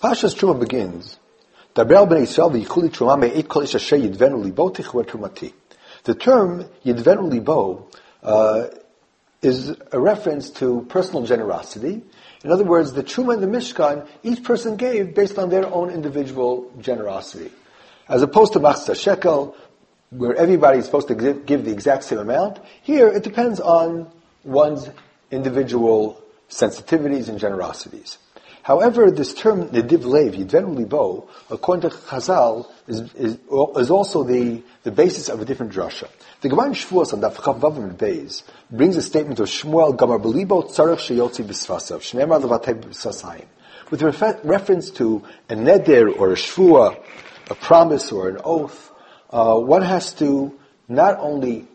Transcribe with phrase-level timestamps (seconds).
[0.00, 1.18] Parshas Truma begins,
[1.74, 1.84] the
[6.14, 7.86] term Yidvenu Libo
[8.22, 8.66] uh,
[9.42, 12.02] is a reference to personal generosity.
[12.42, 15.90] In other words, the Truma and the Mishkan, each person gave based on their own
[15.90, 17.52] individual generosity.
[18.08, 19.54] As opposed to Machzah Shekel,
[20.08, 24.10] where everybody is supposed to give the exact same amount, here it depends on
[24.44, 24.88] one's
[25.30, 28.16] individual sensitivities and generosities.
[28.62, 34.62] However, this term nediv lev, yidvenu libo, according to Chazal, is, is, is, also the,
[34.82, 36.08] the basis of a different drasha.
[36.40, 40.64] The Gemara in Shavuos on Daf Chavavim Beis brings a statement of Shmuel Gamar Belibo
[40.64, 43.46] Tzarech Sheyotzi B'Svasav Shneimar Levatei B'Sasayim
[43.90, 47.02] with refer- reference to a neder or a shvua,
[47.50, 48.90] a promise or an oath.
[49.30, 51.66] Uh, one has to not only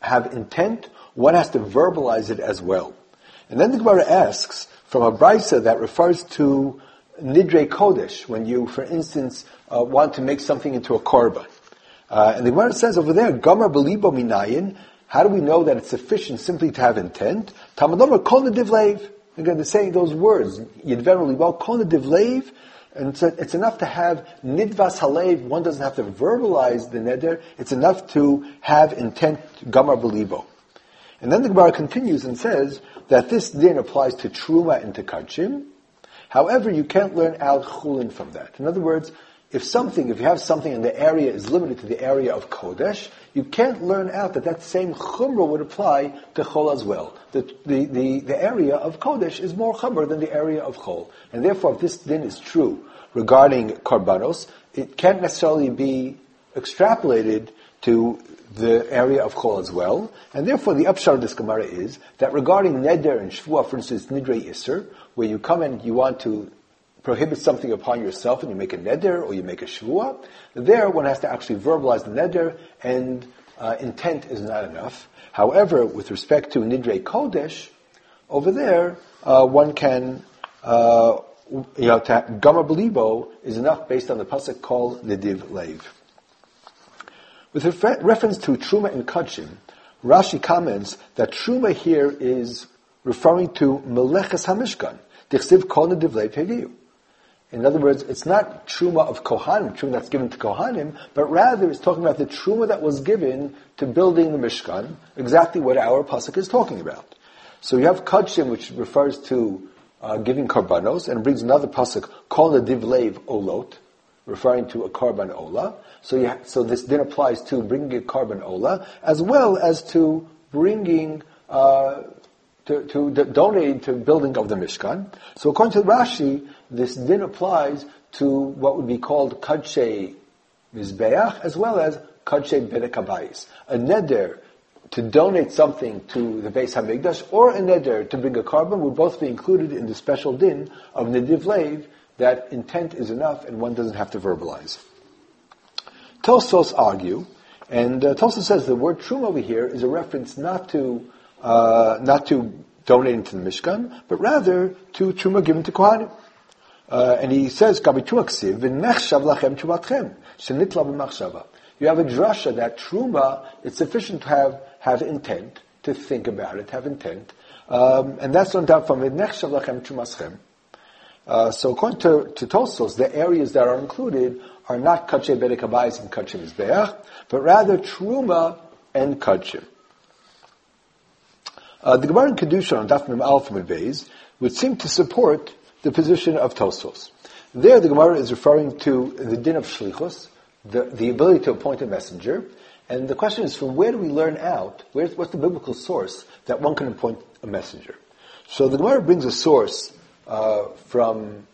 [0.00, 2.94] have intent, one has to verbalize it as well.
[3.50, 6.80] And then the Gemara asks, from a brisa that refers to
[7.22, 11.46] nidre kodesh, when you, for instance, uh, want to make something into a korban.
[12.10, 15.76] Uh, and the Gemara says over there, Gomer belibo minayin, how do we know that
[15.76, 17.52] it's sufficient simply to have intent?
[17.76, 19.10] Tamadomer kol nedivlev.
[19.36, 22.50] Again, they're saying those words, yidver libo, kol nedivlev,
[22.94, 26.98] and it's, a, it's, enough to have nidvas halev, one doesn't have to verbalize the
[26.98, 30.46] neder, it's enough to have intent, gamar belibo.
[31.20, 35.02] And then the Gemara continues and says that this din applies to truma and to
[35.02, 35.66] kachim.
[36.28, 38.54] However, you can't learn al chulin from that.
[38.58, 39.10] In other words,
[39.50, 42.50] if something, if you have something and the area is limited to the area of
[42.50, 47.16] Kodesh, you can't learn out that that same chumrah would apply to Chol as well.
[47.32, 51.10] The, the, the, the area of Kodesh is more chumrah than the area of Chol.
[51.32, 56.18] And therefore, if this din is true regarding Karbanos, it can't necessarily be
[56.54, 57.48] extrapolated
[57.82, 58.18] to
[58.54, 60.12] the area of Chol as well.
[60.32, 64.06] And therefore, the upshot of this Gemara is that regarding Neder and Shvuah, for instance,
[64.06, 66.50] Nidrei Isser, where you come and you want to
[67.02, 70.22] prohibit something upon yourself and you make a neder or you make a shvua,
[70.54, 73.26] there one has to actually verbalize the neder and
[73.58, 75.08] uh, intent is not enough.
[75.32, 77.70] However, with respect to nidre kodesh,
[78.28, 80.22] over there uh, one can,
[80.62, 81.18] uh,
[81.50, 85.80] you know, gamma belibo is enough based on the pasuk called nediv leiv.
[87.52, 89.48] With refer- reference to truma and kachim,
[90.04, 92.66] Rashi comments that truma here is
[93.04, 94.98] referring to meleches hamishkan.
[95.30, 95.92] Dichsiv kol.
[97.50, 101.70] In other words, it's not truma of Kohanim, truma that's given to Kohanim, but rather
[101.70, 106.04] it's talking about the truma that was given to building the Mishkan, exactly what our
[106.04, 107.14] pasuk is talking about.
[107.62, 109.66] So you have Kachim, which refers to
[110.02, 113.74] uh, giving karbanos, and brings another pasuk the divlev olot,
[114.28, 115.74] referring to a karban ola.
[116.02, 120.28] So, ha- so this then applies to bringing a karban ola, as well as to
[120.52, 122.02] bringing uh,
[122.66, 125.10] to, to donate to building of the Mishkan.
[125.36, 130.14] So according to Rashi, this din applies to what would be called Kadshe
[130.74, 134.38] Mizbeach as well as Kadshe Bedek A neder
[134.90, 138.94] to donate something to the Beis Hamikdash or a neder to bring a korban would
[138.94, 141.44] both be included in the special din of Nediv
[142.18, 144.78] that intent is enough and one doesn't have to verbalize.
[146.22, 147.26] Tosfos argue,
[147.70, 151.10] and uh, Tosfos says the word truma over here is a reference not to
[151.42, 152.52] uh, not to
[152.84, 156.10] donating to the Mishkan, but rather to truma given to Kohanim.
[156.90, 157.82] Uh, and he says.
[157.84, 157.98] You have
[161.98, 163.46] a drasha that truma.
[163.62, 167.32] It's sufficient to have have intent to think about it, have intent,
[167.68, 169.00] um, and that's on top from.
[171.28, 176.00] Uh, so according to, to Tosfos, the areas that are included are not kache bedekabayis
[176.00, 176.96] and kache mizbeach,
[177.28, 178.58] but rather truma
[178.94, 179.62] and kache.
[181.82, 184.08] Uh, the Gemara in Kedushin on Daf Mem Beis
[184.40, 187.10] would seem to support the position of Tosfos.
[187.54, 190.28] There, the Gemara is referring to the din of shlichus,
[190.64, 192.44] the, the ability to appoint a messenger,
[192.88, 194.82] and the question is, from where do we learn out?
[194.92, 197.96] Where's, what's the biblical source that one can appoint a messenger?
[198.48, 199.92] So the Gemara brings a source
[200.86, 201.46] from,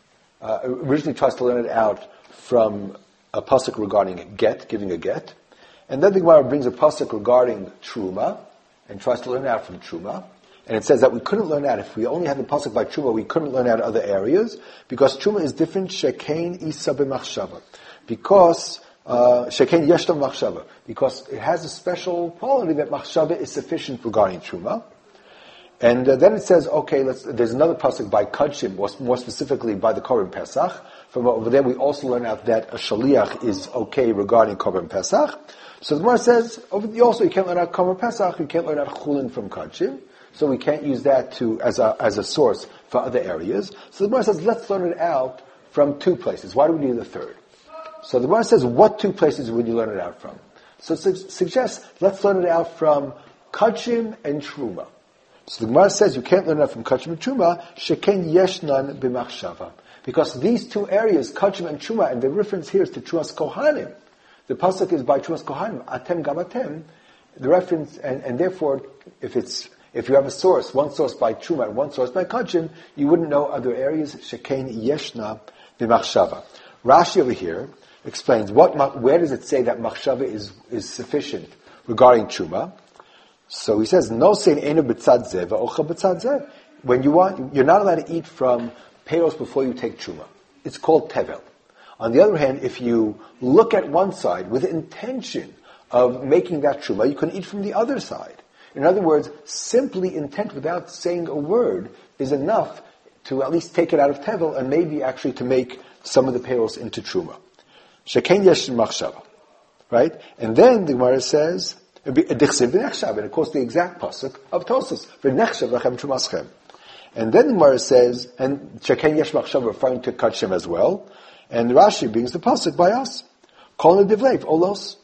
[0.42, 2.96] uh, originally tries to learn it out from
[3.32, 5.34] a pasuk regarding get, giving a get,
[5.88, 8.38] and then the Gemara brings a pasuk regarding truma,
[8.88, 10.24] and tries to learn out from Truma.
[10.66, 12.84] And it says that we couldn't learn out if we only had the pasuk by
[12.84, 14.56] Truma, we couldn't learn out other areas
[14.88, 15.90] because Truma is different.
[15.90, 17.60] Shekain isa b'machshava,
[18.06, 24.02] because uh, shekain yeshtam machshava, because it has a special quality that machshava is sufficient
[24.04, 24.82] regarding Truma.
[25.84, 29.92] And uh, then it says, okay, there's another pasuk by Kachim, more, more specifically by
[29.92, 30.82] the Korban Pesach.
[31.10, 35.38] From over there, we also learn out that a shaliach is okay regarding Korban Pesach.
[35.82, 38.94] So the Gemara says, also you can't learn out Kamar Pesach, you can't learn out
[38.94, 40.00] Chulin from Kachim,
[40.32, 43.70] so we can't use that to, as a, as a source for other areas.
[43.90, 45.42] So the Gemara says, let's learn it out
[45.72, 46.54] from two places.
[46.54, 47.36] Why do we need the third?
[48.02, 50.38] So the Gemara says, what two places would you learn it out from?
[50.78, 53.12] So it su- suggests, let's learn it out from
[53.52, 54.86] Kachim and Truma.
[55.46, 59.72] So the Gemara says you can't learn that from Kachim and Truma, Sheken Yeshnan b'machshava.
[60.04, 63.94] Because these two areas, Kachim and Truma, and the reference here is to Truas Kohanim.
[64.46, 66.82] The pasuk is by Truas Kohanim, Atem Gamatem.
[67.36, 68.82] The reference, and, and therefore,
[69.20, 72.24] if it's if you have a source, one source by Truma and one source by
[72.24, 74.14] Kachim, you wouldn't know other areas.
[74.16, 75.40] Shekain Yeshna
[75.78, 76.42] b'machshava.
[76.84, 77.68] Rashi over here
[78.04, 81.48] explains what, where does it say that machshava is, is sufficient
[81.86, 82.72] regarding Truma?
[83.54, 86.50] So he says, no sein enu b'tzad zeh v'ocha b'tzad zeh.
[86.82, 88.72] When you want, you're not allowed to eat from
[89.06, 90.26] payros before you take Truma.
[90.64, 91.40] It's called tevel.
[92.00, 95.54] On the other hand, if you look at one side with intention
[95.92, 98.42] of making that Truma, you can eat from the other side.
[98.74, 102.82] In other words, simply intent without saying a word is enough
[103.26, 106.34] to at least take it out of tevel and maybe actually to make some of
[106.34, 107.36] the payros into truma.
[108.04, 109.22] Sheken yesh machshava.
[109.92, 110.20] Right?
[110.38, 115.98] And then the Gemara says, and of course the exact pasuk of Tosfos, v'nechshav lachem
[115.98, 116.46] trumaschem.
[117.14, 121.08] And then the Gemara says, and Sheken yesh machshava referring to Kachem as well,
[121.48, 123.22] and Rashi brings the pasuk by us.
[123.78, 124.96] Kol divlev, olos.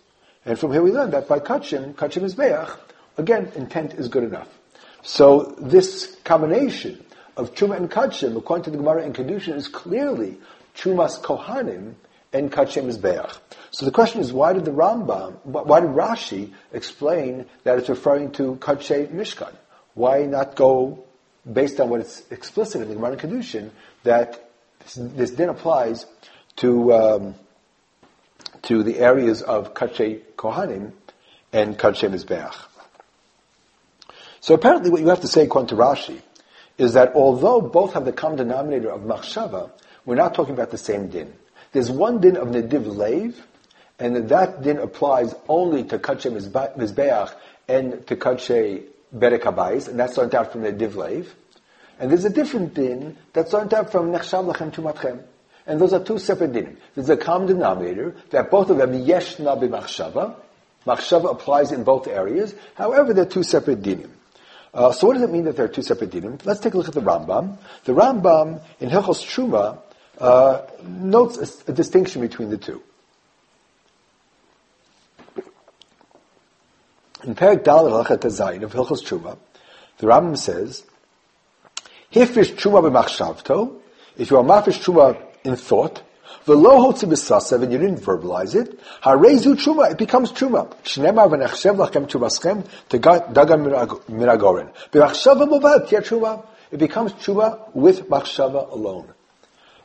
[0.45, 2.69] And from here we learn that by Kachem, Kachem is Beach,
[3.17, 4.49] Again, intent is good enough.
[5.03, 7.05] So this combination
[7.37, 10.39] of Truma and Kachim, according to the Gemara in Kedushin, is clearly
[10.75, 11.95] Trumas Kohanim
[12.33, 13.39] and Kachem is Mizbeach.
[13.71, 18.33] So the question is, why did the Rambam, why did Rashi explain that it's referring
[18.33, 19.53] to Kachem Mishkan?
[19.95, 21.05] Why not go
[21.51, 23.71] based on what it's explicit in the Gemara in Kedushin
[24.05, 24.51] that
[24.81, 26.07] this, this din applies
[26.57, 27.35] to um,
[28.63, 30.93] to the areas of Kachem Kohanim
[31.53, 32.57] and Kachem Mizbeach?
[34.41, 36.23] So apparently what you have to say, according to Rashi,
[36.79, 39.71] is that although both have the common denominator of machshava,
[40.07, 41.35] we're not talking about the same din.
[41.73, 43.35] There's one din of nediv leiv,
[43.99, 47.35] and that din applies only to kache mizbeach
[47.69, 48.83] and to kache
[49.15, 51.27] berek and that's learned out from nediv leiv.
[51.99, 55.23] And there's a different din that's learned out from nechshav lachem tumatchem.
[55.67, 56.77] And those are two separate dinim.
[56.95, 60.35] There's a common denominator that both of them yeshna b'machshava.
[60.87, 62.55] Machshava applies in both areas.
[62.75, 64.11] However, they're two separate dinim.
[64.73, 66.45] Uh, so what does it mean that there are two separate dinim?
[66.45, 67.59] Let's take a look at the Rambam.
[67.85, 69.81] The Rambam in Hilchos Truma
[70.21, 72.83] uh, notes a, a, distinction between the two.
[77.25, 79.39] In Perak Dal Halachat Zayin of Hilchos Truma,
[79.99, 80.85] the Rambam says,
[82.13, 83.77] "Hifish Truma b'machshavto."
[84.17, 86.03] If you are mafish Truma in thought,
[86.47, 88.81] V'lo hotzi b'sasev, and you didn't verbalize it.
[89.03, 90.75] Harezu truma, it becomes truma.
[90.83, 94.73] Shnemar v'nechshev lachem trumaschem, dagan miragorin.
[94.91, 96.45] B'machshava movad, tia truma.
[96.71, 99.13] It becomes truma with machshava alone.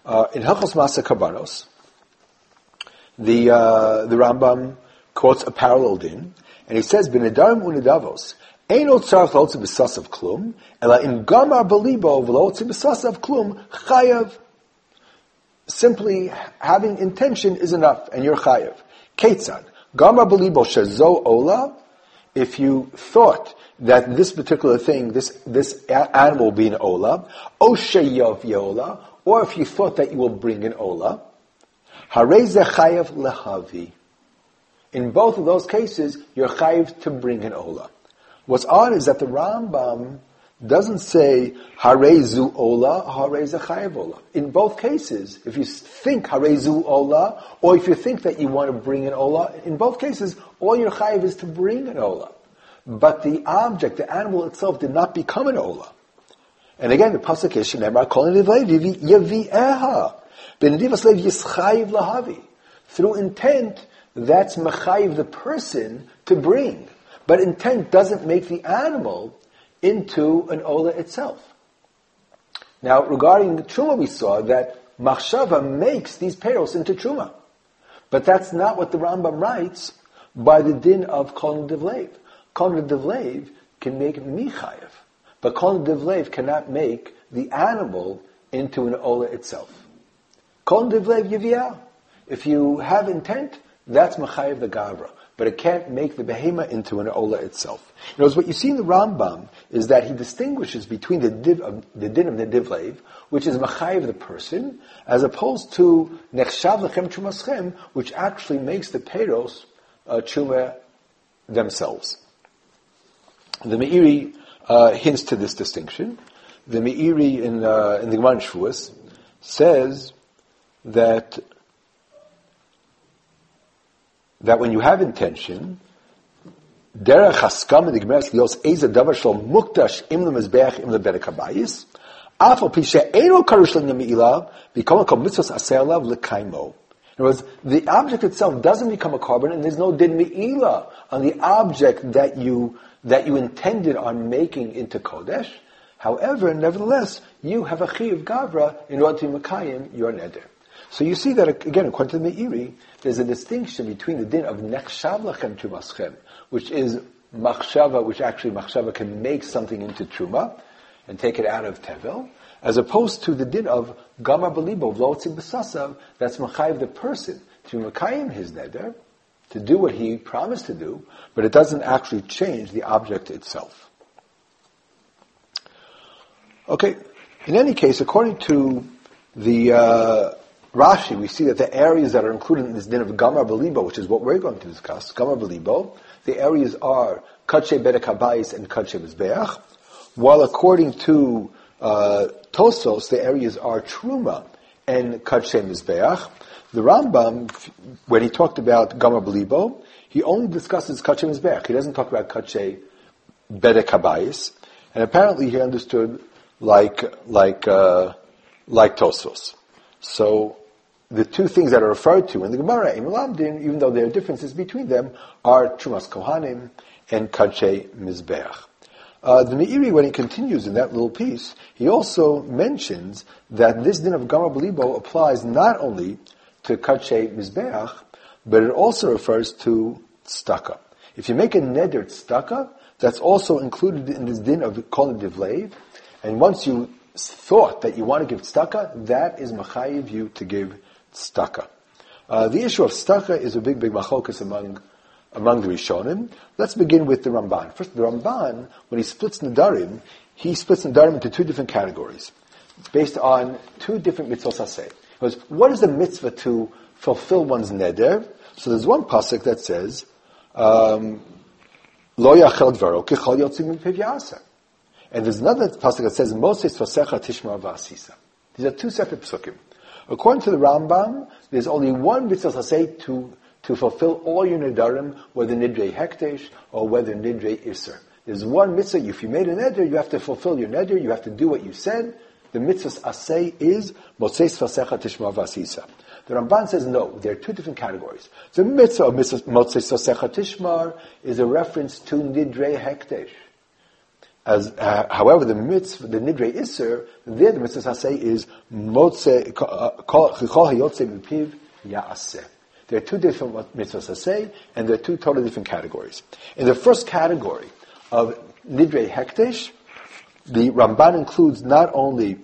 [0.05, 1.65] Uh, in Hilchos Maaseh Hakorbanos,
[3.17, 4.77] the, uh, the Rambam
[5.15, 6.35] quotes a parallel din,
[6.67, 8.35] and he says, B'nedarim unidavos,
[8.69, 14.37] Ein ot tzarach lotzi b'sasav klum, ela im gamar belibo v'lotzi b'sasav klum, chayav
[15.65, 18.75] simply having intention is enough, and you're chayiv.
[19.17, 19.63] Ketzad.
[19.95, 21.75] Gama belibo shezo ola,
[22.35, 27.27] if you thought that this particular thing, this, this animal will be an ola,
[27.59, 31.22] o yola, or if you thought that you will bring an ola,
[32.12, 33.91] hareze chayiv lehavi.
[34.94, 37.89] In both of those cases, you're chayiv to bring an ola.
[38.46, 40.20] What's odd is that the Rambam
[40.65, 44.22] doesn't say harezu ola, hareza chayav ola.
[44.34, 48.72] In both cases, if you think harezu ola, or if you think that you want
[48.72, 52.32] to bring an ola, in both cases, all your chayav is to bring an ola.
[52.86, 55.91] But the object, the animal itself, did not become an ola.
[56.77, 60.15] And again, the pasuk is shenemar kol yavi'eha
[60.60, 62.41] benedivas lev yischayiv lahavi.
[62.88, 66.88] Through intent, that's mechayiv the person to bring.
[67.27, 69.38] But intent doesn't make the animal
[69.82, 71.41] into an Ola itself.
[72.82, 77.32] Now, regarding the Truma, we saw that Machshava makes these peros into Truma.
[78.10, 79.94] But that's not what the Rambam writes
[80.36, 82.10] by the din of Kol Devlev.
[82.53, 84.91] Kol Devlev can make Michayev,
[85.45, 88.19] but Kol Devlev cannot make the animal
[88.51, 89.71] into an Ola itself.
[90.65, 91.77] Kol Devlev Yiviyah.
[92.25, 97.01] If you have intent, that's Machayev the Gavra but it can't make the behema into
[97.01, 97.91] an ola itself.
[98.13, 101.59] Other words, what you see in the Rambam is that he distinguishes between the, div
[101.59, 102.99] of, the din of the divlev,
[103.31, 108.99] which is machayev the person, as opposed to nechshav lechem chumaschem, which actually makes the
[108.99, 109.65] peros
[110.07, 110.77] uh, chuma
[111.49, 112.17] themselves.
[113.65, 114.35] The Meiri
[114.67, 116.17] uh, hints to this distinction.
[116.67, 118.91] The Meiri in, uh, in the Gemara Shavuos
[119.41, 120.13] says
[120.86, 121.39] that
[124.41, 125.79] that when you have intention,
[126.98, 131.86] derech haskam in the Gemara lios eza davar shel mukdash im lemezbeach im leberek habayis,
[132.39, 136.74] afal pishe eno karush le'nemeila, become a mitzvahs aser lav lekaimo.
[137.17, 140.91] In other words, the object itself doesn't become a korban, and there's no din me'ila
[141.12, 145.50] on the object that you that you intended on making into kodesh.
[145.97, 150.43] However, nevertheless, you have a chiv gavra in order to makayim your neder.
[150.89, 154.45] So you see that again, according to the Meiri, there's a distinction between the din
[154.45, 156.15] of nechshav lachem trumaschem,
[156.50, 157.00] which is
[157.35, 160.59] machshava, which actually machshava can make something into truma
[161.07, 162.29] and take it out of tevel,
[162.62, 167.77] as opposed to the din of gamar belibo vlotzim b'sasav, that's machayiv the person to
[167.77, 168.95] makayim his neder,
[169.51, 173.89] to do what he promised to do, but it doesn't actually change the object itself.
[176.67, 176.95] Okay,
[177.45, 178.87] in any case, according to
[179.35, 180.33] the uh,
[180.73, 183.85] Rashi, we see that the areas that are included in this din of Gamar Belibo,
[183.85, 188.69] which is what we're going to discuss, Gamar Belibo, the areas are Kache Bedek and
[188.69, 189.61] Kache Mizbeach,
[190.15, 194.45] while according to uh, Tosfos, the areas are Truma
[194.87, 196.29] and Kache Mizbeach.
[196.75, 197.50] The Rambam,
[198.08, 201.67] when he talked about Gamar Belibo, he only discusses Kache Mizbeach.
[201.67, 202.79] He doesn't talk about Kache
[203.50, 204.51] Bedek
[204.94, 206.22] And apparently he understood
[206.60, 208.15] like, like, uh,
[208.67, 209.55] like Tosfos.
[210.01, 210.58] So
[211.10, 214.10] the two things that are referred to in the Gemara, Lamdin, even though there are
[214.10, 215.12] differences between them,
[215.46, 216.72] are Trumas Kohanim
[217.10, 218.53] and Kache Mizbeach.
[219.24, 224.00] Uh, the Meiri, when he continues in that little piece, he also mentions that this
[224.00, 226.20] din of Gamar Belibo applies not only
[226.65, 227.91] to Kache Mizbeach,
[228.45, 230.77] but it also refers to Staka.
[231.15, 232.69] If you make a neder Staka,
[233.00, 235.72] that's also included in this din of Kol Divlev,
[236.24, 240.45] and once you thought that you want to give tzedakah, that is machayiv you to
[240.45, 240.75] give
[241.13, 241.67] tzedakah.
[242.27, 244.81] Uh, the issue of tzedakah is a big, big machokas among
[245.34, 246.29] among the Rishonim.
[246.57, 247.75] Let's begin with the Ramban.
[247.75, 250.00] First, the Ramban, when he splits Nadarim,
[250.34, 252.31] he splits Nadarim into two different categories,
[252.93, 254.91] based on two different mitzvot aseh.
[255.19, 258.27] Because what is the mitzvah to fulfill one's neder?
[258.57, 260.05] So there's one pasuk that says,
[260.53, 261.22] um,
[262.17, 264.41] "Lo yachel dvaro kichol yotzim
[265.12, 268.15] and there's another pasuk that says, "Motzei sfasecha tishma v'asisa."
[268.55, 269.55] These are two separate psukim.
[270.10, 275.17] According to the Rambam, there's only one mitzvah say to to fulfill all your nedarim,
[275.34, 278.00] whether nidre hektesh or whether nidre iser.
[278.25, 279.07] There's one mitzvah.
[279.07, 281.01] If you made a neder, you have to fulfill your neder.
[281.01, 282.17] You have to do what you said.
[282.55, 285.85] The mitzvah asay is Motzei sfasecha tishma v'asisa.
[286.25, 287.19] The Ramban says no.
[287.19, 288.29] There are two different categories.
[288.53, 293.31] The mitzvah of Motzei sfasecha tishmar is a reference to nidre hektesh.
[294.45, 300.38] As, uh, however, the mitzvah, the nidre iser, there the mitzvah say is motze chol
[300.38, 302.45] hayotze b'piv yaaseh.
[302.88, 306.24] There are two different mitzvahs say, and there are two totally different categories.
[306.55, 307.67] In the first category
[308.13, 309.71] of nidre hektesh,
[310.45, 312.39] the Ramban includes not only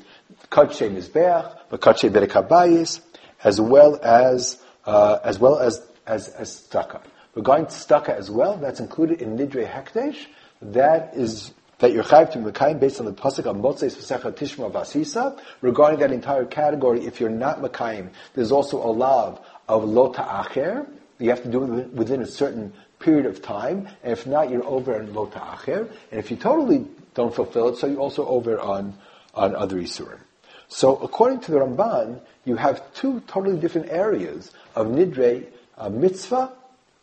[0.49, 2.99] katshe mizbeach, but katshe berekabayis,
[3.43, 7.01] as well as uh, as well as as as staka.
[7.35, 10.25] Regarding staka as well, that's included in nidre hektesh.
[10.61, 14.71] That is that you're chayiv to Mekayim based on the pasuk of Motzeis V'secha Tishma
[14.71, 15.39] Vasisa.
[15.61, 20.85] Regarding that entire category, if you're not Mekayim, there's also a law of Lo Ta'acher.
[21.17, 24.65] You have to do it within a certain period of time, and if not, you're
[24.65, 25.89] over on Lo Ta'acher.
[26.11, 28.95] And if you totally don't fulfill it, so you're also over on,
[29.33, 30.19] on other Isurim.
[30.67, 36.53] So according to the Ramban, you have two totally different areas of Nidre uh, Mitzvah,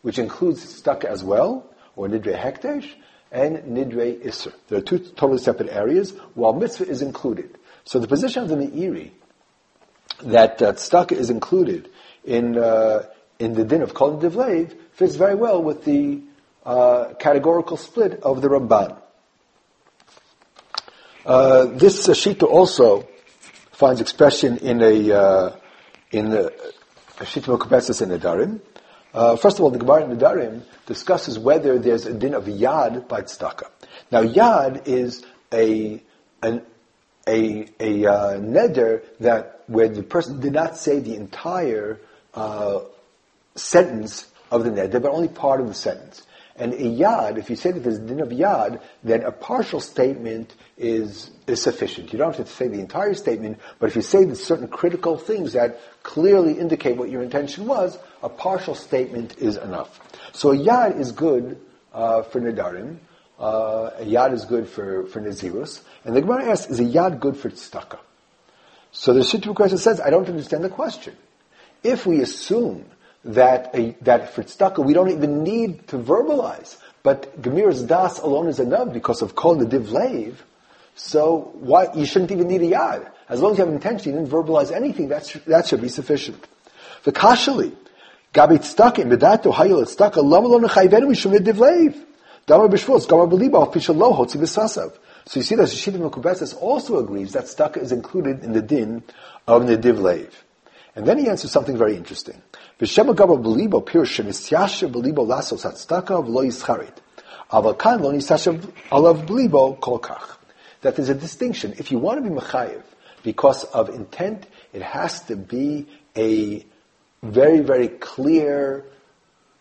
[0.03, 2.91] which includes stuck as well, or Nidre Hektesh,
[3.31, 4.53] and Nidre Isser.
[4.69, 7.59] There are two totally separate areas, while mitzvah is included.
[7.85, 9.11] So the position of the Meiri,
[10.23, 11.91] that uh, is included
[12.25, 13.05] in, uh,
[13.39, 16.23] in the din of Kol Divlev, fits very well with the
[16.65, 18.97] uh, categorical split of the Ramban.
[21.25, 23.09] Uh, this Shita also
[23.73, 25.57] finds expression in a uh,
[26.11, 26.53] in the
[27.19, 28.61] Shita Mokabetsis in Nedarim.
[29.13, 33.09] Uh, first of all, the Gemara in Nedarim discusses whether there's a din of yad
[33.09, 33.69] by tzedakah.
[34.11, 36.03] Now, yad is a
[36.43, 36.63] an,
[37.27, 42.01] a a uh, neder that where the person did not say the entire
[42.35, 42.81] uh,
[43.55, 46.23] sentence of the neder, but only part of the sentence.
[46.59, 49.81] And a yad, if you say that there's a din of yad, then a partial
[49.81, 52.13] statement is, is sufficient.
[52.13, 55.17] You don't have to say the entire statement, but if you say the certain critical
[55.17, 60.01] things that clearly indicate what your intention was, a partial statement is enough.
[60.33, 61.61] So a yad is good
[61.95, 62.99] uh, for nadarim.
[63.39, 65.81] Uh, a yad is good for, for nazirus.
[66.05, 68.01] And the Gemara asks, is a yad good for tzedakah?
[68.91, 71.15] So the Shittu question says, I don't understand the question.
[71.83, 72.85] if we assume
[73.25, 78.49] that a, that for tzedakah we don't even need to verbalize, but Gemir's das alone
[78.49, 80.35] is enough because of kol nediv leiv,
[80.95, 83.11] so why you shouldn't even need a yad.
[83.29, 86.47] As long as you have intention, you didn't verbalize anything, that that should be sufficient.
[87.05, 87.75] The kashali,
[88.33, 92.05] gabi tzedakah, medato hayil tzedakah, lama lo nechayvenu mishum nediv leiv.
[92.47, 94.97] Damar b'shvuz, gamar b'liba, pishallo hotzi b'sasav.
[95.27, 99.03] So you see that Shishita Mekubetzes also agrees that tzedakah is included in the din
[99.47, 100.31] of nediv leiv.
[100.97, 102.41] And then he answers something very interesting.
[102.79, 106.95] Pirush shemisyashe b'libo lasos hatztaka v'lo yischarit.
[107.51, 110.37] Aval kan lo nisashe alav b'libo kol kach.
[110.83, 111.75] That there's a distinction.
[111.79, 112.83] If you want to be mechayiv
[113.25, 116.65] because of intent, it has to be a
[117.23, 118.85] very, very clear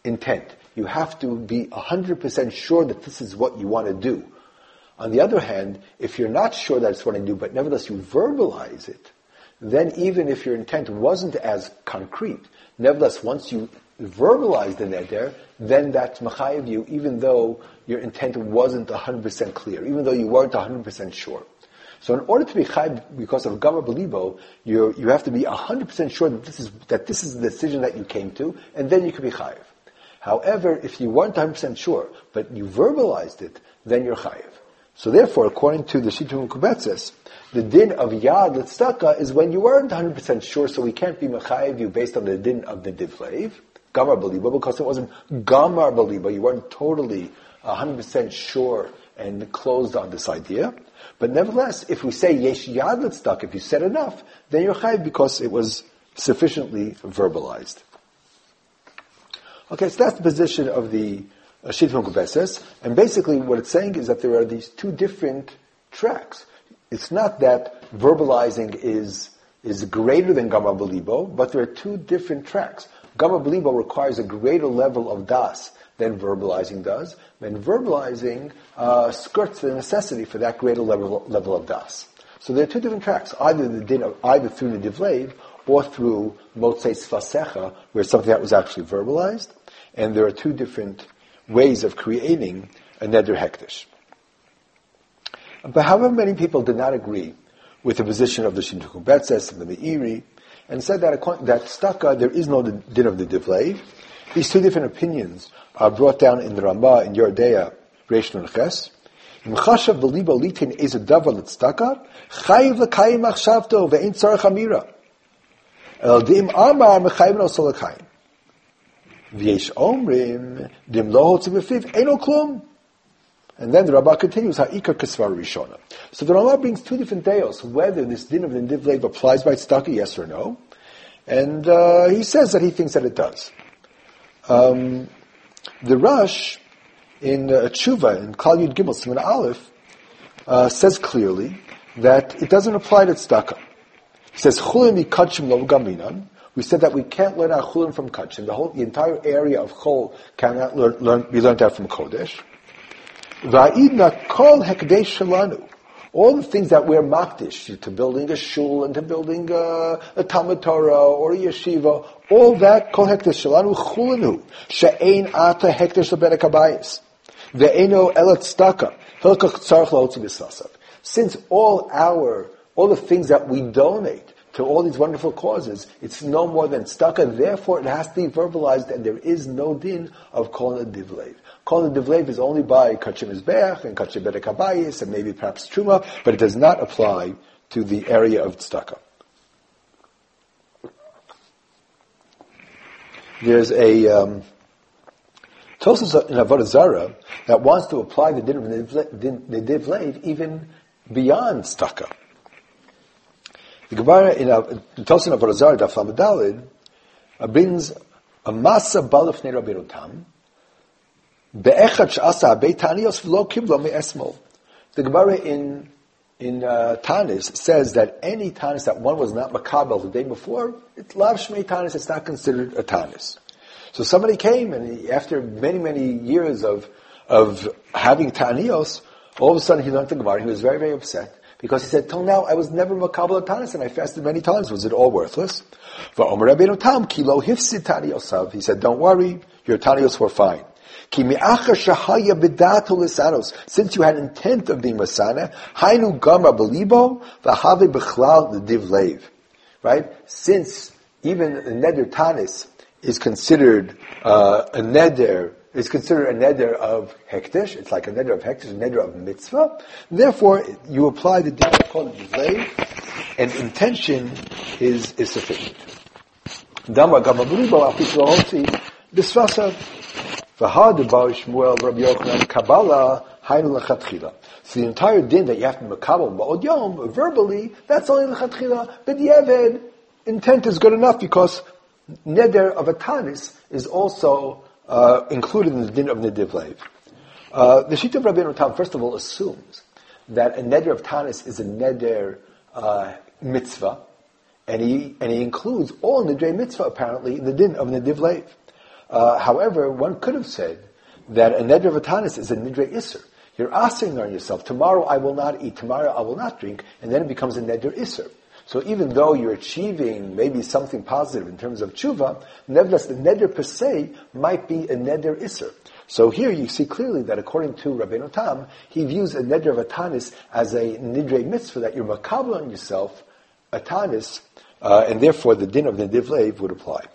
[0.03, 0.55] intent.
[0.75, 4.25] You have to be 100% sure that this is what you want to do.
[4.99, 7.89] On the other hand, if you're not sure that it's what I do, but nevertheless
[7.89, 9.11] you verbalize it,
[9.59, 12.45] then even if your intent wasn't as concrete,
[12.77, 13.69] nevertheless, once you
[14.01, 20.03] verbalize the neder, then that's machayev you, even though your intent wasn't 100% clear, even
[20.03, 21.43] though you weren't 100% sure.
[21.99, 25.41] So in order to be chayiv because of gamar belibo, you you have to be
[25.41, 28.89] 100% sure that this is that this is the decision that you came to, and
[28.89, 29.63] then you can be chayiv.
[30.19, 34.51] However, if you weren't 100% sure, but you verbalized it, then you're chayiv.
[34.97, 37.11] So therefore, according to the Shita Mekubetzes,
[37.53, 41.27] the din of yad l'tztaka is when you weren't 100% sure, so we can't be
[41.27, 43.51] mechayiv you based on the din of the divlev,
[43.93, 47.31] gamar beliba, because it wasn't gamar beliba, you weren't totally
[47.63, 50.73] 100% sure and closed on this idea.
[51.19, 55.03] But nevertheless, if we say yesh yad l'tztaka, if you said enough, then you're chayiv
[55.03, 55.83] because it was
[56.15, 57.83] sufficiently verbalized.
[59.69, 61.23] Okay, so that's the position of the
[61.63, 65.55] and basically what it's saying is that there are these two different
[65.91, 66.45] tracks
[66.89, 69.29] it's not that verbalizing is,
[69.63, 72.87] is greater than Gamma Belibo, but there are two different tracks.
[73.17, 79.61] Gamma Belibo requires a greater level of das than verbalizing does, and verbalizing uh, skirts
[79.61, 82.07] the necessity for that greater level, level of das.
[82.39, 85.33] So there are two different tracks, either the din of, either through the divlev
[85.65, 89.49] or through motzei sfasecha, where something that was actually verbalized,
[89.95, 91.07] and there are two different
[91.47, 92.69] ways of creating
[93.01, 93.85] a neder hektish.
[95.63, 97.35] But however many people did not agree
[97.83, 100.23] with the position of the Shita Mekubetzes and the Meiri,
[100.69, 103.79] and said that, that staka, there is no din of the divlay.
[104.33, 107.73] These two different opinions are brought down in the Rambah in Yerdea,
[108.09, 108.91] Reish Nun Ches.
[109.45, 109.59] If the
[119.33, 122.61] V'yesh omrim dimlo tzivifiv eno klum.
[123.59, 125.79] And then the Rabbah continues, Ha'ikar Kisvar Rishona.
[126.11, 129.55] So the Rabbah brings two different deos, whether this din of the Nivlev applies by
[129.55, 130.59] tzedakah, yes or no.
[131.25, 133.51] And uh, he says that he thinks that it does.
[134.47, 135.09] Um,
[135.81, 136.57] the Rosh
[137.19, 139.71] in uh, Tshuva, in Klal Yud Gimel, Simon Aleph,
[140.45, 141.59] uh, says clearly
[141.97, 143.57] that it doesn't apply to tzedakah.
[144.31, 148.09] He says, chulim yikachim lo gaminan, we said that we can't learn our chulim from
[148.09, 148.47] kachim.
[148.47, 152.41] The whole, the entire area of chol cannot learn, learn, be learned out from kodesh.
[153.43, 155.69] Va'idna kol hekdesh shalanu.
[156.13, 160.23] All the things that we're makdish, to building a shul and to building a, a
[160.23, 164.41] Talmud Torah or a yeshiva, all that kol hekdesh shalanu chulanu.
[164.69, 167.01] She'ein ata hekdesh lebedek habayis.
[167.53, 168.95] Ve'eno elat staka.
[169.21, 170.67] Hilkach tzarech.
[171.03, 176.23] Since all our, all the things that we donate to all these wonderful causes, it's
[176.23, 180.11] no more than staka, therefore it has to be verbalized and there is no din
[180.33, 181.35] of calling a divlev.
[181.63, 186.03] Kol Divlev is only by Kachim Mizbeach and Kachim Bedek Habayis and maybe perhaps Truma,
[186.23, 187.35] but it does not apply
[187.69, 188.97] to the area of Tzedakah.
[193.43, 194.41] There's a um,
[195.79, 197.15] Tosfos in Avodah Zarah
[197.45, 200.69] that wants to apply the din of the Divlev even
[201.13, 202.11] beyond Tzedakah.
[203.89, 204.51] The Gemara in in
[205.05, 206.67] Avodah Zarah, Daf Lamed
[207.39, 207.91] uh, brings
[208.45, 210.25] a masa balaf Rabbeinu Tam,
[214.95, 215.89] the Gemara in
[216.39, 220.75] in uh, Tanis says that any Tanis that one was not makabel the day before,
[220.95, 223.37] it's lav shmei Tanis, it's not considered a Tanis.
[223.93, 226.87] So somebody came and he, after many, many years of,
[227.27, 229.01] of having Tanios,
[229.39, 231.36] all of a sudden he learned the Gemara, he was very, very upset.
[231.59, 234.71] Because he said, till now I was never makabel tanis and I fasted many times.
[234.71, 235.63] Was it all worthless?
[236.15, 236.23] He
[238.61, 240.63] said, don't worry, your tanios were fine.
[243.67, 249.23] Since you had intent of being Masana, Hainu Gama Belibo, Vahave Bechlal the Div
[249.81, 250.11] Right?
[250.29, 250.91] Since
[251.23, 252.67] even neder tanis
[253.01, 257.75] is considered uh, a neder is considered a neder of hektish.
[257.75, 259.77] It's like a neder of hektish, a neder of mitzvah.
[260.09, 262.67] Therefore, you apply the delay,
[263.37, 264.31] and intention
[264.79, 265.77] is is sufficient.
[270.59, 274.33] V'had bar Shmuel Rabbi Yochanan Kabbalah lechatchila.
[274.63, 279.05] So the entire din that you have to makabel ba'od yom verbally, that's only lechatchila.
[279.05, 279.81] But the
[280.25, 281.61] intent is good enough because
[282.25, 286.77] neder of a tanis is also uh, included in the din of Nediv Lev.
[287.51, 289.81] Uh, the Shita of Rabbeinu Tam, first of all, assumes
[290.29, 292.39] that a neder of Tanis is a neder
[292.73, 293.99] uh, mitzvah,
[294.67, 298.55] and he, and he includes all nidrei mitzvah, apparently, in the din of Nediv Lev.
[299.09, 300.83] Uh, however, one could have said
[301.29, 303.23] that a neder of Tanis is a nidrei Isser.
[303.57, 307.11] You're asking on yourself, tomorrow I will not eat, tomorrow I will not drink, and
[307.11, 308.29] then it becomes a neder Isser.
[308.67, 313.53] So even though you're achieving maybe something positive in terms of tshuva, nevertheless the neder
[313.53, 315.71] per se might be a neder iser.
[316.07, 319.87] So here you see clearly that according to Rabbeinu Tam, he views a neder of
[319.87, 323.23] atanis as a nidre mitzvah that you're makabel on yourself,
[323.71, 324.41] atanis,
[324.81, 327.05] uh, and therefore the din of nediv leiv would apply.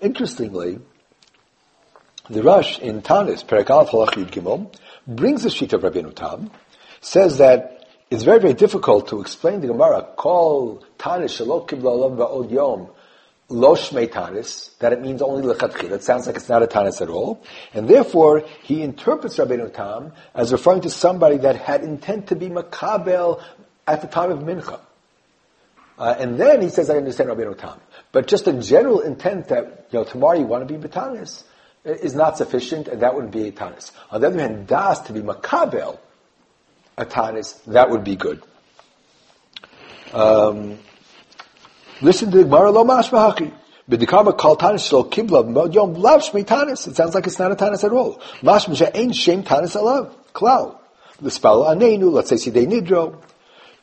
[0.00, 0.78] Interestingly,
[2.30, 4.74] the Rosh in Tanis, Perakal Halachid Gimel,
[5.06, 6.50] brings the sheet of Rabbeinu Tam,
[7.00, 12.50] says that it's very, very difficult to explain the Gemara, call Tanis Shalok Kibla Ba'od
[12.50, 12.88] Yom,
[13.50, 15.90] Shmei Tanis, that it means only Lechatchil.
[15.90, 17.42] It sounds like it's not a Tanis at all.
[17.74, 22.48] And therefore, he interprets Rabbeinu Tam as referring to somebody that had intent to be
[22.48, 23.42] Makabel
[23.86, 24.80] at the time of Mincha.
[25.98, 27.80] Uh, and then he says, I understand Rabbeinu Tam.
[28.12, 31.42] But just a general intent that, you know, tomorrow you want to be Batanis
[31.84, 33.92] is not sufficient, and that wouldn't be a Tanis.
[34.10, 35.98] On the other hand, Das to be Makabel,
[36.98, 38.42] a tanis, that would be good.
[40.12, 40.78] Um,
[42.00, 43.52] listen to the Gemara lo mashmahaki.
[43.88, 46.86] B'dikama kal tanis shel kibla yom lav shmei tanis.
[46.88, 48.20] It sounds like it's not a tanis at all.
[48.40, 50.12] Mashma ain't shem tanis alav.
[50.34, 50.78] Klal.
[51.20, 53.22] The spell anenu, let's say sidei nidro.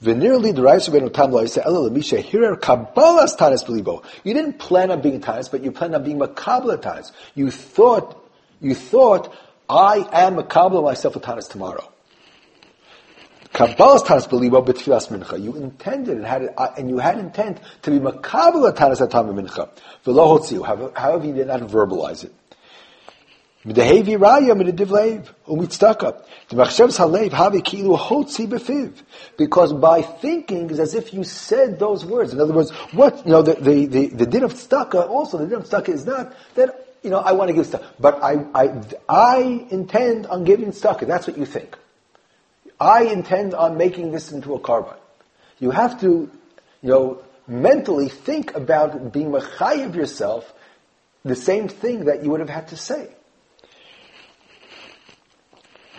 [0.01, 4.03] V'nearly the Raisa Ben Utam Lo Yisrael Ela Lemisha Hirer Kabbalas Tanis Belibo.
[4.23, 7.11] You didn't plan on being Tanis, but you planned on being Makabla Tanis.
[7.33, 8.21] You thought,
[8.59, 9.33] you thought,
[9.69, 11.89] I am Makabla myself a Tanis tomorrow.
[13.55, 15.41] Kabbalah's tanis belibo b'tfilas mincha.
[15.41, 19.27] You intended and had uh, and you had intent to be makabel tanis at time
[19.27, 19.69] mincha.
[20.05, 20.93] V'lo.
[20.93, 22.33] However, you did not verbalize it.
[23.65, 26.21] Midahevi raya midivleiv umitstaka.
[26.49, 28.91] The machshevs halev havi kilu hotzi befiv.
[29.37, 32.33] Because by thinking is as if you said those words.
[32.33, 35.45] In other words, what you know the the the, the din of tzedakah also the
[35.45, 38.45] din of tzedakah is not that you know I want to give tzedakah, but I
[38.53, 41.07] I I intend on giving tzedakah.
[41.07, 41.77] That's what you think.
[42.79, 44.97] I intend on making this into a korban.
[45.59, 46.29] You have to,
[46.81, 50.51] you know, mentally think about being of yourself,
[51.23, 53.09] the same thing that you would have had to say.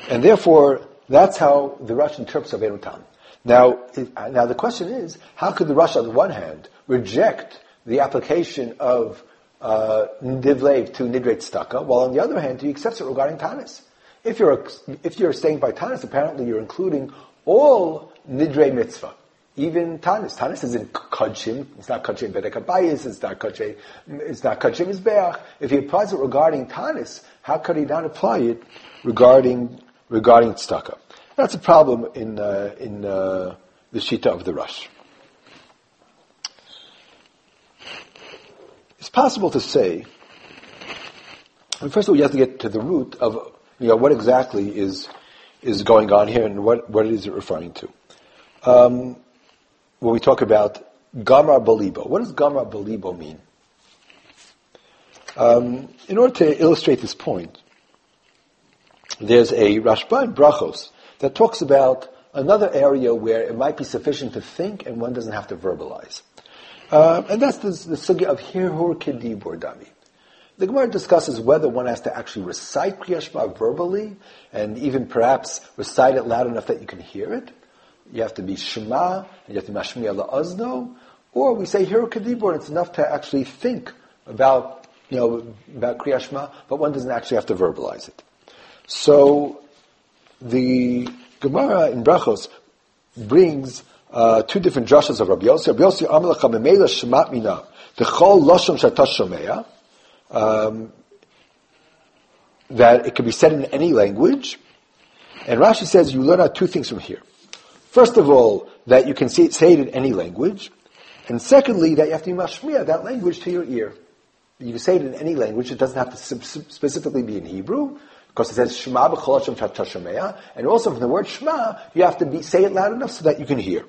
[0.08, 3.04] And therefore, that's how the Rosh interprets Rabbeinu Tam.
[3.44, 3.86] Now,
[4.30, 8.76] now the question is, how could the Rosh, on the one hand, reject the application
[8.78, 9.22] of
[9.60, 13.82] uh, Nidvlev to Nidret Staka, while on the other hand, he accepts it regarding Tanis?
[14.26, 14.66] If you're,
[15.04, 17.12] if you're saying by Tanis, apparently you're including
[17.44, 19.14] all Nidre Mitzvah.
[19.54, 20.36] Even Tanis.
[20.36, 21.64] Tanis is in Kodshim.
[21.78, 23.76] It's not Kodshim Bedek It's not Kodshim,
[24.08, 25.40] it's not Kodshim Izbeach.
[25.60, 28.62] If he applies it regarding Tanis, how could he not apply it
[29.04, 30.98] regarding, regarding Tzedakah?
[31.36, 33.54] That's a problem in, uh, in, uh,
[33.92, 34.88] the Shita of the Rosh.
[38.98, 40.04] It's possible to say,
[41.78, 44.76] first of all, you have to get to the root of you know, what exactly
[44.76, 45.08] is,
[45.62, 47.88] is going on here and what, what is it referring to?
[48.64, 49.16] Um,
[50.00, 50.82] when we talk about
[51.16, 53.38] Gamra Balibo, what does Gamra Balibo mean?
[55.36, 57.58] Um, in order to illustrate this point,
[59.20, 64.34] there's a Rashba in Brachos that talks about another area where it might be sufficient
[64.34, 66.22] to think and one doesn't have to verbalize.
[66.90, 69.88] Uh, and that's the, the sugya of Hirhur Kedibur Dami.
[70.58, 74.16] The Gemara discusses whether one has to actually recite Kriyashma verbally,
[74.52, 77.50] and even perhaps recite it loud enough that you can hear it.
[78.10, 80.94] You have to be Shema, and you have to be Mashmi ala Ozno,
[81.32, 83.92] or we say Hiru Kadibur, and it's enough to actually think
[84.26, 88.22] about, you know, about Kriyashma, but one doesn't actually have to verbalize it.
[88.86, 89.60] So,
[90.40, 91.08] the
[91.40, 92.48] Gemara in Brachos
[93.14, 95.66] brings uh, two different drashas of Rabbi Yossi.
[95.68, 97.64] Rabbi Yossi, Amalacha Memela Shemat Mina,
[97.96, 99.66] the Chol Loshon Shatash Shomea,
[100.30, 100.92] um,
[102.70, 104.58] that it can be said in any language.
[105.46, 107.22] And Rashi says you learn out two things from here.
[107.90, 110.70] First of all, that you can say, say it in any language.
[111.28, 113.94] And secondly, that you have to mashmiya that language to your ear.
[114.58, 115.70] You can say it in any language.
[115.70, 119.44] It doesn't have to specifically be in Hebrew, because it says Shema b'chol
[119.76, 120.06] Hashem
[120.56, 123.24] and also from the word Shema, you have to be, say it loud enough so
[123.24, 123.84] that you can hear.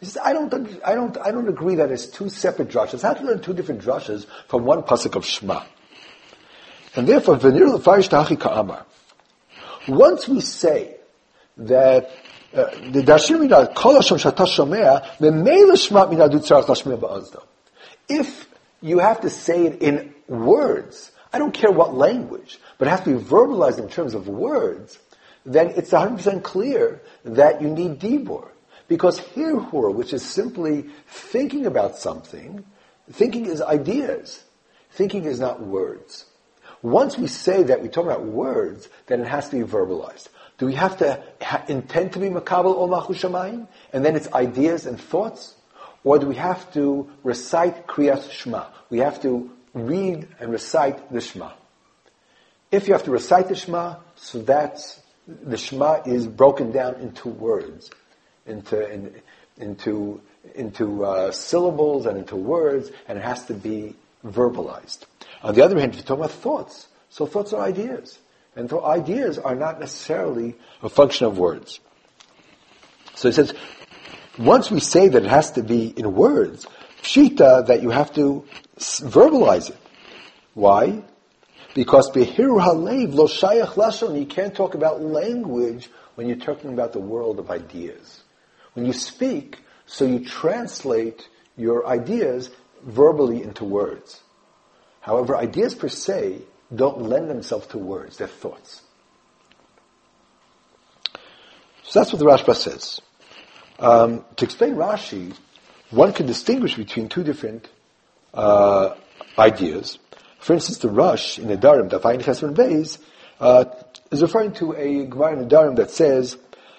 [0.00, 0.52] He says, I don't,
[0.84, 3.02] I don't, I don't agree that it's two separate drushes.
[3.02, 5.62] How can you learn two different drushes from one pasuk of Shema?
[6.96, 8.86] And therefore, venir lefarish tachi ka'amar.
[9.86, 10.96] Once we say
[11.58, 12.10] that
[12.52, 17.42] uh, the dashir mina kol Hashem shata shomea memela shema mina du tzarach lashmea ba'azda.
[18.08, 18.48] If
[18.80, 23.00] you have to say it in words, I don't care what language, but it has
[23.02, 24.98] to be verbalized in terms of words,
[25.44, 28.48] then it's 100% clear that you need dibur.
[28.90, 32.64] Because hirhur, which is simply thinking about something,
[33.12, 34.42] thinking is ideas.
[34.90, 36.24] Thinking is not words.
[36.82, 40.26] Once we say that we talk about words, then it has to be verbalized.
[40.58, 44.86] Do we have to ha- intend to be makabel or machushamayim, and then it's ideas
[44.86, 45.54] and thoughts?
[46.02, 48.66] Or do we have to recite kriyas shema?
[48.90, 51.52] We have to read and recite the shema.
[52.72, 57.28] If you have to recite the shema, so that's, the shema is broken down into
[57.28, 57.88] words
[58.50, 59.14] into in,
[59.58, 60.20] into
[60.54, 65.04] into uh, syllables and into words, and it has to be verbalized.
[65.42, 68.18] On the other hand, if you talk about thoughts, so thoughts are ideas,
[68.56, 71.80] and th- ideas are not necessarily a function of words.
[73.14, 73.54] So he says,
[74.38, 76.66] once we say that it has to be in words,
[77.02, 78.44] pshita that you have to
[78.78, 79.76] verbalize it.
[80.54, 81.02] Why?
[81.74, 84.18] Because behiru halev lo shayach lashon.
[84.18, 88.19] You can't talk about language when you're talking about the world of ideas.
[88.74, 92.50] When you speak, so you translate your ideas
[92.82, 94.20] verbally into words.
[95.00, 96.42] However, ideas per se
[96.74, 98.82] don't lend themselves to words, they're thoughts.
[101.82, 103.00] So that's what the Rashba says.
[103.80, 105.34] Um, to explain Rashi,
[105.90, 107.68] one can distinguish between two different
[108.32, 108.94] uh,
[109.36, 109.98] ideas.
[110.38, 112.98] For instance, the Rosh in Nedarim, Dafayin Chesron Beis,
[113.40, 113.64] uh,
[114.12, 116.36] is referring to a Gemara in Nedarim that says,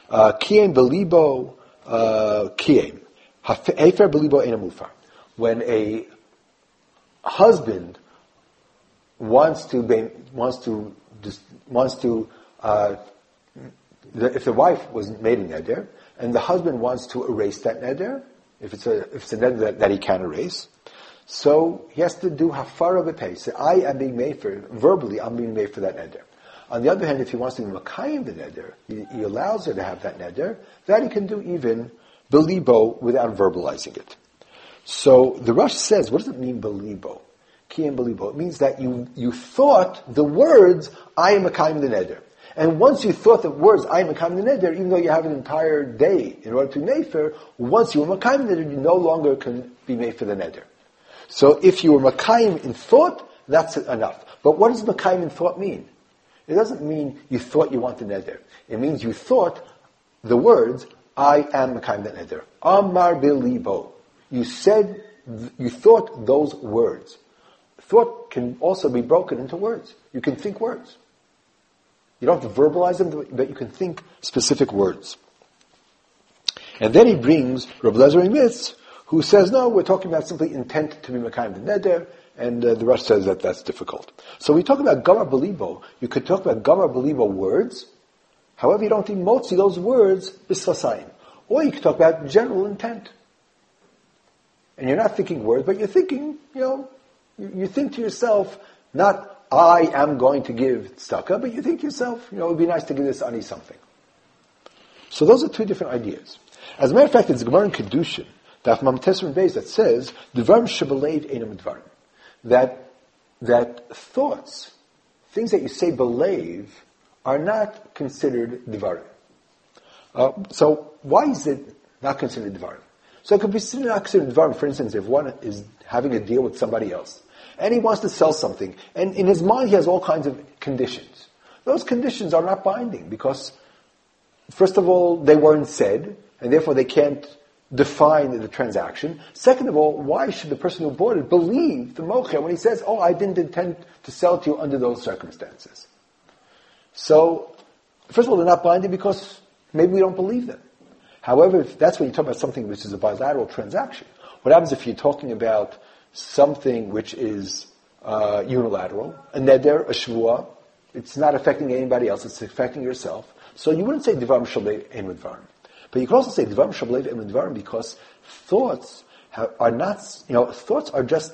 [0.09, 2.99] uh, Kien Belibo kiyem.
[3.43, 4.89] Hefer belibo mufar.
[5.35, 6.07] When a
[7.23, 7.97] husband
[9.19, 10.95] wants to be, wants to
[11.67, 12.27] wants to
[12.61, 12.95] uh,
[14.13, 18.23] if the wife was made a neder and the husband wants to erase that neder,
[18.59, 20.67] if it's a if it's a neder that, that he can erase,
[21.25, 23.37] so he has to do hafara b'pei.
[23.37, 25.21] So I am being made for verbally.
[25.21, 26.21] I'm being made for that neder.
[26.71, 29.65] On the other hand, if he wants to be makayim the neder, he, he, allows
[29.65, 30.57] her to have that neder.
[30.85, 31.91] That he can do even
[32.31, 34.15] Belibo without verbalizing it.
[34.85, 37.21] So the Rosh says, what does it mean belibo?
[37.69, 38.31] Kiyam belibo.
[38.31, 42.21] It means that you, you thought the words, I am a kaim the neder.
[42.55, 45.09] And once you thought the words, I am a kaim the neder, even though you
[45.09, 48.71] have an entire day in order to be mefer, once you were makayim the neder,
[48.71, 50.63] you no longer can be made for the neder.
[51.27, 54.25] So if you were makayim in thought, that's enough.
[54.41, 55.87] But what does makayim in thought mean?
[56.47, 58.39] It doesn't mean you thought you want the neder.
[58.67, 59.65] It means you thought
[60.23, 62.43] the words, I am Mekayim that neder.
[62.61, 63.91] Amar bilibo.
[64.29, 65.03] You said,
[65.57, 67.17] you thought those words.
[67.81, 69.93] Thought can also be broken into words.
[70.13, 70.97] You can think words.
[72.19, 75.17] You don't have to verbalize them, but you can think specific words.
[76.79, 78.75] And then he brings Rabbi Lezer Mitz,
[79.07, 82.07] who says, no, we're talking about simply intent to be Mekayim the neder,
[82.41, 84.11] and uh, the rest says that that's difficult.
[84.39, 85.81] So we talk about Gamar Belibo.
[85.99, 87.85] You could talk about Gamar Belibo words,
[88.61, 91.09] However, you don't think motzi those words bisfasayim.
[91.49, 93.09] Or you could talk about general intent.
[94.77, 96.89] And you're not thinking words, but you're thinking, you know,
[97.39, 98.59] you think to yourself,
[98.93, 102.49] not I am going to give tzedakah, but you think to yourself, you know, it
[102.49, 103.77] would be nice to give this ani something.
[105.09, 106.37] So those are two different ideas.
[106.77, 108.27] As a matter of fact, it's Gemara in Kedushin,
[108.61, 111.81] that Mamtesrim Beis that says, Dvarim Shabalev Einam Dvarim.
[112.43, 112.91] That,
[113.41, 114.71] that thoughts,
[115.31, 116.83] things that you say believe,
[117.25, 119.03] are not considered divarim.
[120.13, 122.81] Uh, so why is it not considered divarim?
[123.23, 124.55] So it could be not considered divarim.
[124.55, 127.21] For instance, if one is having a deal with somebody else
[127.59, 130.39] and he wants to sell something, and in his mind he has all kinds of
[130.59, 131.27] conditions.
[131.63, 133.51] Those conditions are not binding because,
[134.49, 137.25] first of all, they weren't said, and therefore they can't
[137.73, 139.21] define the transaction.
[139.33, 142.57] Second of all, why should the person who bought it believe the mocha when he
[142.57, 145.87] says, "Oh, I didn't intend to sell to you under those circumstances"?
[146.93, 147.55] So,
[148.09, 149.39] first of all, they're not binding because
[149.73, 150.61] maybe we don't believe them.
[151.21, 154.07] However, if that's when you talk about something which is a bilateral transaction.
[154.41, 155.77] What happens if you're talking about
[156.13, 157.67] something which is
[158.03, 160.47] uh, unilateral, a neder, a shvua,
[160.93, 163.31] it's not affecting anybody else, it's affecting yourself.
[163.55, 165.45] So you wouldn't say Divarim Shablev Ein Dvarim.
[165.91, 169.03] But you could also say Divarim Shablev Ein Dvarim because thoughts
[169.35, 171.33] are not, you know, thoughts are just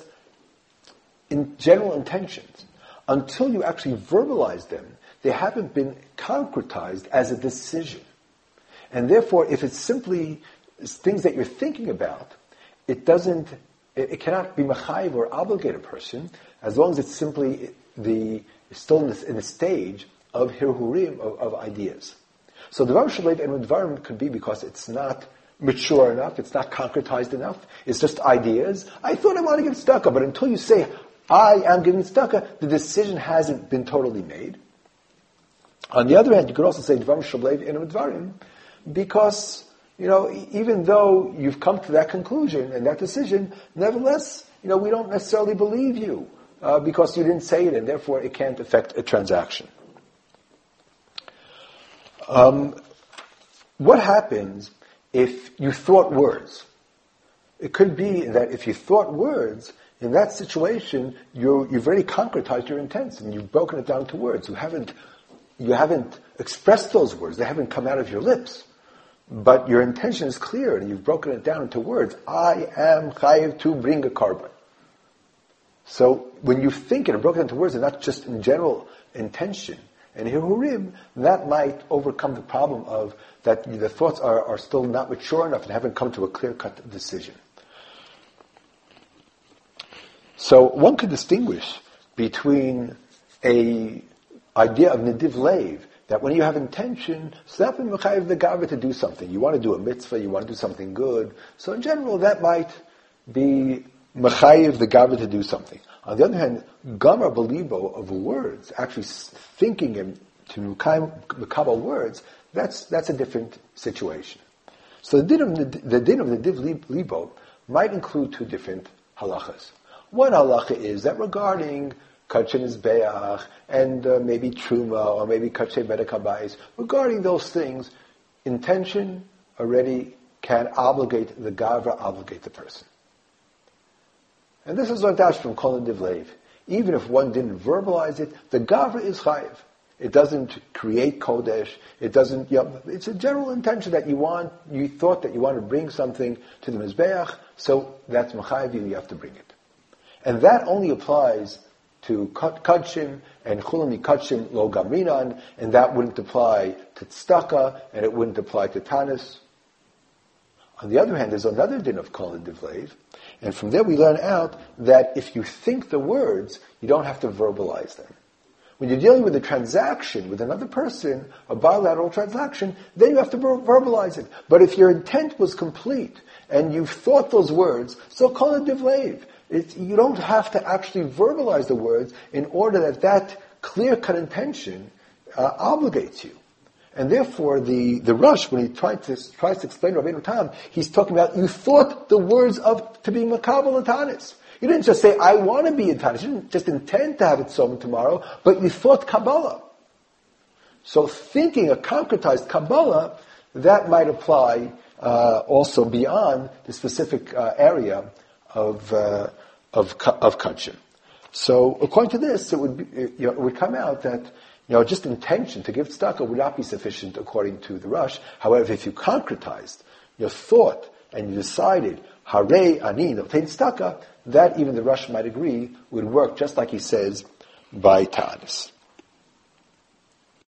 [1.29, 2.65] in general intentions.
[3.07, 8.01] Until you actually verbalize them, they haven't been concretized as a decision.
[8.91, 10.41] And therefore, if it's simply
[10.83, 12.33] things that you're thinking about,
[12.87, 13.49] it doesn't,
[13.95, 16.29] it, it cannot be machayiv or obligate a person
[16.61, 21.39] as long as it's simply the, still in the, in the stage of hirhurim, of,
[21.39, 22.15] of ideas.
[22.69, 25.25] So the Rav Shalev and Dvarim could be because it's not
[25.59, 28.89] mature enough, it's not concretized enough, it's just ideas.
[29.03, 30.87] I thought I want to give tzedakah, but until you say,
[31.29, 34.57] I am giving tzedakah, the decision hasn't been totally made.
[35.91, 38.33] On the other hand, you could also say Dvarim Shebalev and Dvarim,
[38.91, 39.63] because,
[39.97, 44.77] you know, even though you've come to that conclusion and that decision, nevertheless, you know,
[44.77, 46.29] we don't necessarily believe you,
[46.61, 49.67] uh, because you didn't say it, and therefore it can't affect a transaction.
[52.27, 52.75] Um,
[53.77, 54.71] what happens
[55.13, 56.65] if you thought words?
[57.59, 62.69] It could be that if you thought words, in that situation, you have already concretized
[62.69, 64.47] your intents and you've broken it down to words.
[64.47, 64.93] You haven't,
[65.57, 67.37] you haven't expressed those words.
[67.37, 68.63] They haven't come out of your lips.
[69.29, 72.15] But your intention is clear and you've broken it down into words.
[72.27, 74.49] I am chayiv to bring a korban.
[75.85, 79.79] So when you think it and broken into words and not just in general intention
[80.17, 85.09] and hirhurim, that might overcome the problem of that the thoughts are, are still not
[85.09, 87.35] mature enough and haven't come to a clear-cut decision.
[90.35, 91.79] So one could distinguish
[92.15, 92.97] between
[93.43, 94.01] a
[94.55, 98.77] idea of nediv lev, that when you have intention, snap and mechayiv the gavra to
[98.77, 99.29] do something.
[99.29, 101.35] You want to do a mitzvah, you want to do something good.
[101.57, 102.71] So in general, that might
[103.31, 105.79] be mechayiv the gavra to do something.
[106.07, 106.63] On the other hand,
[106.97, 114.41] gamar belibo of words, actually thinking and to mekabel words, that's that's a different situation.
[115.01, 117.33] So the din of the, the din of the div libo
[117.67, 119.71] might include two different halachas.
[120.11, 121.93] One halacha is that regarding
[122.29, 127.91] Kachin Izbeach and uh, maybe Truma or maybe Kachin Bedekabais, regarding those things,
[128.45, 129.27] intention
[129.59, 132.87] already can obligate the Gavra, obligate the person.
[134.67, 136.27] And this is learned out from Kol Divlev.
[136.67, 139.55] Even if one didn't verbalize it, the Gavra is chayiv.
[139.97, 141.69] It doesn't create Kodesh.
[142.01, 145.39] It doesn't, you know, it's a general intention that you want, you thought that you
[145.39, 149.53] want to bring something to the Mizbeach, so that's Machayiv, you have to bring it.
[150.23, 151.57] And that only applies
[152.03, 158.13] to Kachim and Chulani Kachim Lo Gamrinan, and that wouldn't apply to tzedakah, and it
[158.13, 159.37] wouldn't apply to Tanis.
[160.79, 162.91] On the other hand, there's another din of Kol Divlev,
[163.41, 167.19] and from there we learn out that if you think the words, you don't have
[167.21, 168.13] to verbalize them.
[168.77, 173.31] When you're dealing with a transaction with another person, a bilateral transaction, then you have
[173.31, 174.27] to verbalize it.
[174.49, 179.23] But if your intent was complete and you've thought those words, so call it divlev.
[179.49, 184.91] It, you don't have to actually verbalize the words in order that that clear-cut intention
[185.35, 186.37] uh, obligates you.
[186.97, 190.89] And therefore, the, the Rosh, when he tried to, tries to explain Rabbeinu Tam, he's
[190.89, 194.33] talking about you thought the words of to be makabel and tanis.
[194.59, 196.23] You didn't just say, I want to be in tanis.
[196.23, 199.61] You didn't just intend to have it sown tomorrow, but you thought Kabbalah.
[200.83, 203.19] So thinking a concretized Kabbalah,
[203.53, 208.05] that might apply uh, also beyond the specific uh, area
[208.55, 209.29] of uh,
[209.73, 210.75] of of kachim.
[211.31, 214.31] So according to this, it would be, you know, it would come out that
[214.67, 218.19] you know just intention to give tzedakah would not be sufficient according to the Rosh.
[218.39, 219.83] However, if you concretized
[220.17, 225.71] your thought and you decided hare ani notein tzedakah, that even the Rosh might agree
[225.89, 227.23] would work just like he says
[227.71, 228.71] by Tanis.